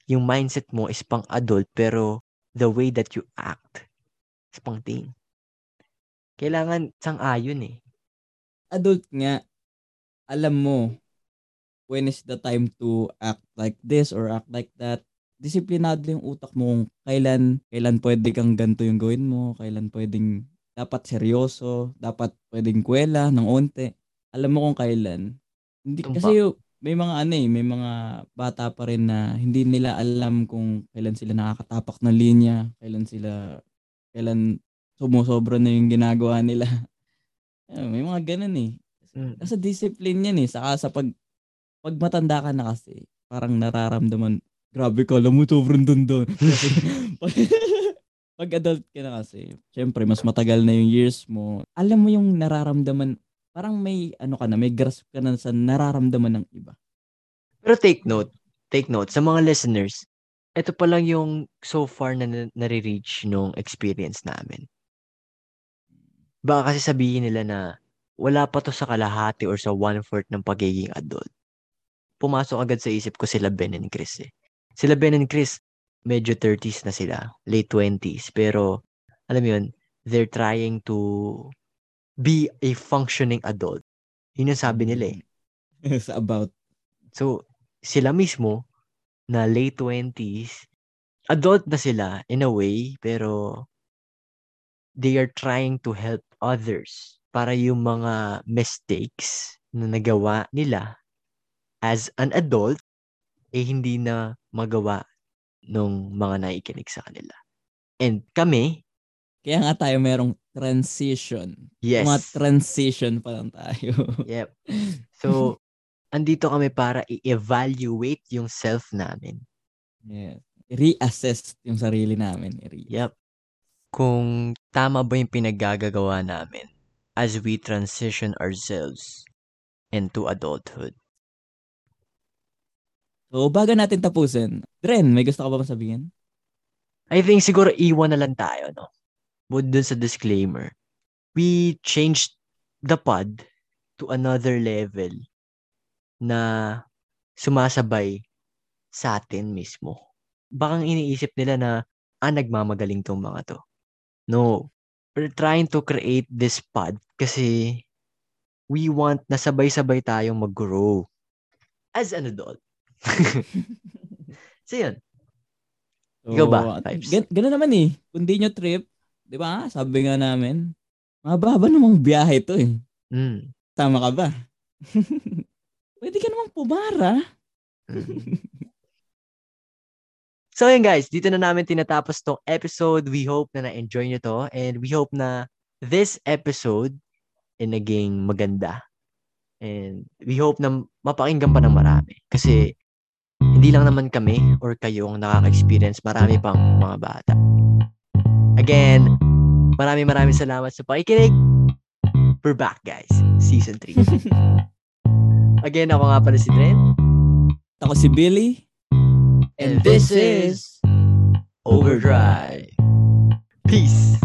yung 0.09 0.25
mindset 0.25 0.67
mo 0.73 0.89
is 0.89 1.05
pang 1.05 1.23
adult 1.29 1.69
pero 1.77 2.25
the 2.57 2.67
way 2.67 2.89
that 2.91 3.13
you 3.13 3.23
act 3.37 3.90
is 4.51 4.61
pang 4.61 4.83
teen. 4.83 5.15
Kailangan 6.37 6.91
sang-ayon 6.99 7.63
eh. 7.65 7.77
adult 8.71 9.03
nga, 9.11 9.43
alam 10.31 10.55
mo 10.55 10.95
when 11.91 12.07
is 12.07 12.23
the 12.23 12.39
time 12.39 12.71
to 12.79 13.11
act 13.19 13.43
like 13.59 13.75
this 13.83 14.15
or 14.15 14.31
act 14.31 14.47
like 14.47 14.71
that. 14.79 15.03
Disiplinado 15.43 16.07
yung 16.07 16.23
utak 16.23 16.55
mo 16.55 16.71
kung 16.71 16.85
kailan, 17.03 17.59
kailan 17.67 17.99
pwede 17.99 18.31
kang 18.31 18.55
ganito 18.55 18.87
yung 18.87 19.01
gawin 19.03 19.27
mo, 19.27 19.59
kailan 19.59 19.91
pwedeng 19.91 20.47
dapat 20.79 21.03
seryoso, 21.11 21.91
dapat 21.99 22.31
pwedeng 22.55 22.87
kwela 22.87 23.35
ng 23.35 23.43
onte. 23.43 23.99
Alam 24.31 24.55
mo 24.55 24.59
kung 24.71 24.79
kailan. 24.79 25.35
Hindi, 25.83 26.07
Tumpak. 26.07 26.23
kasi 26.23 26.31
yung- 26.39 26.57
may 26.81 26.95
mga 26.97 27.15
ano 27.27 27.33
eh, 27.37 27.49
may 27.51 27.67
mga 27.67 27.93
bata 28.33 28.73
pa 28.73 28.89
rin 28.89 29.05
na 29.11 29.37
hindi 29.37 29.69
nila 29.69 30.01
alam 30.01 30.49
kung 30.49 30.89
kailan 30.95 31.13
sila 31.19 31.37
nakakatapak 31.37 32.01
ng 32.01 32.15
linya, 32.15 32.57
kailan 32.81 33.05
sila, 33.05 33.61
kailan 34.13 34.61
sumusobra 35.01 35.57
na 35.57 35.73
yung 35.73 35.89
ginagawa 35.89 36.45
nila. 36.45 36.69
May 37.73 38.05
mga 38.05 38.37
ganun 38.37 38.57
eh. 38.59 38.71
Mm. 39.17 39.41
Nasa 39.41 39.57
discipline 39.59 40.21
yan 40.27 40.39
eh. 40.45 40.49
Saka 40.51 40.77
sa 40.77 40.89
pag, 40.93 41.09
pag 41.81 41.95
matanda 41.97 42.45
ka 42.45 42.51
na 42.53 42.75
kasi, 42.75 43.09
parang 43.31 43.57
nararamdaman, 43.57 44.43
grabe 44.71 45.03
ka, 45.07 45.19
alam 45.19 45.35
mo, 45.35 45.43
sobrang 45.47 45.83
dundon. 45.83 46.29
pag, 47.23 47.33
pag 48.39 48.51
adult 48.59 48.85
ka 48.91 49.01
na 49.03 49.23
kasi, 49.23 49.55
syempre, 49.75 50.07
mas 50.07 50.23
matagal 50.23 50.63
na 50.63 50.75
yung 50.75 50.91
years 50.91 51.27
mo. 51.27 51.63
Alam 51.75 51.99
mo 52.07 52.09
yung 52.11 52.39
nararamdaman, 52.39 53.19
parang 53.51 53.79
may, 53.79 54.15
ano 54.19 54.39
ka 54.39 54.47
na, 54.47 54.59
may 54.59 54.71
grasp 54.71 55.07
ka 55.11 55.19
na 55.19 55.35
sa 55.35 55.51
nararamdaman 55.51 56.43
ng 56.43 56.47
iba. 56.55 56.75
Pero 57.61 57.75
take 57.77 58.07
note, 58.07 58.31
take 58.73 58.89
note, 58.89 59.11
sa 59.11 59.21
mga 59.21 59.43
listeners, 59.45 60.07
ito 60.55 60.75
pa 60.75 60.87
lang 60.87 61.07
yung 61.07 61.47
so 61.63 61.87
far 61.87 62.19
na 62.19 62.27
na- 62.27 62.53
nare-reach 62.59 63.27
nung 63.31 63.55
experience 63.55 64.27
namin. 64.27 64.67
Baka 66.43 66.73
kasi 66.73 66.81
sabihin 66.83 67.29
nila 67.29 67.43
na 67.47 67.59
wala 68.19 68.49
pa 68.49 68.61
to 68.61 68.73
sa 68.75 68.89
kalahati 68.89 69.47
or 69.47 69.57
sa 69.57 69.71
one-fourth 69.73 70.29
ng 70.33 70.43
pagiging 70.45 70.91
adult. 70.97 71.29
Pumasok 72.21 72.61
agad 72.61 72.81
sa 72.83 72.93
isip 72.93 73.17
ko 73.17 73.25
sila 73.25 73.49
Ben 73.49 73.73
and 73.73 73.89
Chris 73.89 74.21
eh. 74.21 74.31
Sila 74.77 74.97
Ben 74.97 75.17
and 75.17 75.29
Chris, 75.29 75.61
medyo 76.05 76.37
30s 76.37 76.85
na 76.85 76.93
sila, 76.93 77.17
late 77.49 77.69
20s. 77.69 78.33
Pero, 78.33 78.85
alam 79.29 79.41
mo 79.41 79.49
yun, 79.57 79.65
they're 80.05 80.29
trying 80.29 80.81
to 80.85 80.97
be 82.17 82.49
a 82.61 82.77
functioning 82.77 83.41
adult. 83.45 83.81
Yun 84.37 84.53
yung 84.53 84.61
sabi 84.61 84.85
nila 84.89 85.17
eh. 85.17 85.21
sa 86.05 86.21
about. 86.21 86.53
So, 87.17 87.49
sila 87.81 88.13
mismo 88.13 88.70
na 89.31 89.47
late 89.47 89.79
20s, 89.79 90.67
adult 91.35 91.65
na 91.71 91.79
sila 91.79 92.09
in 92.33 92.43
a 92.43 92.51
way, 92.51 92.99
pero 93.05 93.65
they 94.95 95.17
are 95.19 95.31
trying 95.39 95.79
to 95.83 95.93
help 95.95 96.23
others 96.43 97.19
para 97.35 97.55
yung 97.55 97.83
mga 97.87 98.43
mistakes 98.47 99.59
na 99.71 99.87
nagawa 99.87 100.47
nila 100.51 100.99
as 101.83 102.11
an 102.19 102.33
adult, 102.37 102.81
eh 103.55 103.65
hindi 103.65 103.97
na 104.01 104.35
magawa 104.53 105.05
nung 105.69 106.13
mga 106.17 106.37
naikinig 106.45 106.89
sa 106.91 107.05
kanila. 107.07 107.35
And 108.01 108.25
kami, 108.35 108.85
Kaya 109.41 109.65
nga 109.65 109.89
tayo 109.89 109.97
merong 110.05 110.37
transition. 110.53 111.57
yes. 111.81 112.05
Mga 112.05 112.21
transition 112.37 113.15
pa 113.25 113.41
lang 113.41 113.49
tayo. 113.53 113.93
Yep. 114.25 114.49
So, 115.21 115.60
andito 116.11 116.51
kami 116.51 116.69
para 116.71 117.07
i-evaluate 117.07 118.23
yung 118.35 118.47
self 118.51 118.91
namin. 118.95 119.39
yes. 120.07 120.39
Reassess 120.71 121.59
yung 121.67 121.83
sarili 121.83 122.15
namin. 122.15 122.55
I-re- 122.63 122.87
Yep. 122.87 123.11
Kung 123.91 124.55
tama 124.71 125.03
ba 125.03 125.19
yung 125.19 125.27
pinaggagawa 125.27 126.23
namin 126.23 126.71
as 127.19 127.43
we 127.43 127.59
transition 127.59 128.39
ourselves 128.39 129.27
into 129.91 130.31
adulthood. 130.31 130.95
So, 133.35 133.51
bago 133.51 133.75
natin 133.75 133.99
tapusin, 133.99 134.63
Dren, 134.79 135.11
may 135.11 135.27
gusto 135.27 135.43
ka 135.43 135.51
ba 135.51 135.67
sabihin? 135.67 136.15
I 137.11 137.19
think 137.19 137.43
siguro 137.43 137.75
iwan 137.75 138.15
na 138.15 138.23
lang 138.23 138.39
tayo, 138.39 138.71
no? 138.71 138.95
bukod 139.51 139.75
dun 139.75 139.83
sa 139.83 139.99
disclaimer, 139.99 140.71
we 141.35 141.75
changed 141.83 142.39
the 142.87 142.95
pod 142.95 143.43
to 143.99 144.07
another 144.15 144.63
level 144.63 145.11
na 146.21 146.41
sumasabay 147.35 148.21
sa 148.93 149.17
atin 149.17 149.57
mismo. 149.57 149.97
Bakang 150.53 150.85
iniisip 150.85 151.33
nila 151.35 151.57
na, 151.57 151.71
ah, 152.21 152.31
nagmamagaling 152.31 153.01
tong 153.01 153.25
mga 153.25 153.57
to. 153.57 153.59
No. 154.29 154.69
We're 155.17 155.33
trying 155.33 155.67
to 155.75 155.83
create 155.83 156.29
this 156.31 156.63
pod 156.63 156.95
kasi 157.19 157.81
we 158.71 158.87
want 158.87 159.27
na 159.27 159.35
sabay-sabay 159.35 159.99
tayong 160.05 160.39
mag-grow 160.39 161.03
as 161.91 162.15
an 162.15 162.31
adult. 162.31 162.63
so, 164.69 164.79
yun. 164.79 164.95
So, 166.23 166.37
Ikaw 166.37 166.47
ba, 166.47 166.61
Types? 166.85 167.11
Gan- 167.11 167.31
ganun 167.33 167.53
naman 167.59 167.75
eh. 167.75 167.89
Kung 168.15 168.23
di 168.29 168.39
nyo 168.39 168.51
trip, 168.55 168.87
di 169.27 169.37
ba? 169.41 169.67
Sabi 169.67 170.07
nga 170.07 170.15
namin, 170.15 170.71
mababa 171.25 171.67
namang 171.67 171.99
biyahe 171.99 172.39
to 172.45 172.55
eh. 172.55 172.79
Mm. 173.11 173.51
Tama 173.75 173.99
ka 173.99 174.11
ba? 174.15 174.27
Pwede 176.01 176.17
ka 176.17 176.29
namang 176.33 176.53
pumara. 176.57 177.13
So 180.61 180.69
yun 180.69 180.85
guys, 180.85 181.09
dito 181.09 181.33
na 181.33 181.41
namin 181.41 181.65
tinatapos 181.65 182.21
tong 182.21 182.37
episode. 182.45 183.09
We 183.09 183.25
hope 183.25 183.49
na 183.57 183.65
na-enjoy 183.65 184.13
nyo 184.13 184.21
to 184.21 184.39
and 184.53 184.77
we 184.77 184.93
hope 184.93 185.09
na 185.09 185.49
this 185.81 186.21
episode 186.29 186.93
ay 187.57 187.73
naging 187.73 188.29
maganda. 188.29 188.85
And 189.65 190.05
we 190.21 190.37
hope 190.37 190.61
na 190.61 190.85
mapakinggan 191.01 191.57
pa 191.57 191.65
ng 191.65 191.73
marami. 191.73 192.13
Kasi 192.29 192.77
hindi 193.41 193.73
lang 193.73 193.89
naman 193.89 194.13
kami 194.13 194.61
or 194.61 194.77
kayo 194.77 195.09
ang 195.09 195.25
nakaka-experience. 195.25 196.05
Marami 196.05 196.37
pang 196.37 196.61
mga 196.77 196.97
bata. 197.01 197.33
Again, 198.61 199.17
maraming 199.81 200.13
maraming 200.13 200.37
salamat 200.37 200.77
sa 200.77 200.85
pakikinig. 200.85 201.33
We're 202.45 202.53
back 202.53 202.85
guys. 202.85 203.09
Season 203.41 203.81
3. 203.81 204.69
Again, 205.61 205.93
ako 205.93 206.05
nga 206.09 206.21
pala 206.25 206.39
si 206.41 206.49
Dren. 206.49 206.77
Ako 207.85 207.93
si 207.93 208.09
Billy. 208.09 208.65
And 209.61 209.85
this 209.85 210.09
is 210.09 210.81
Overdrive. 211.69 212.73
Peace. 213.69 214.17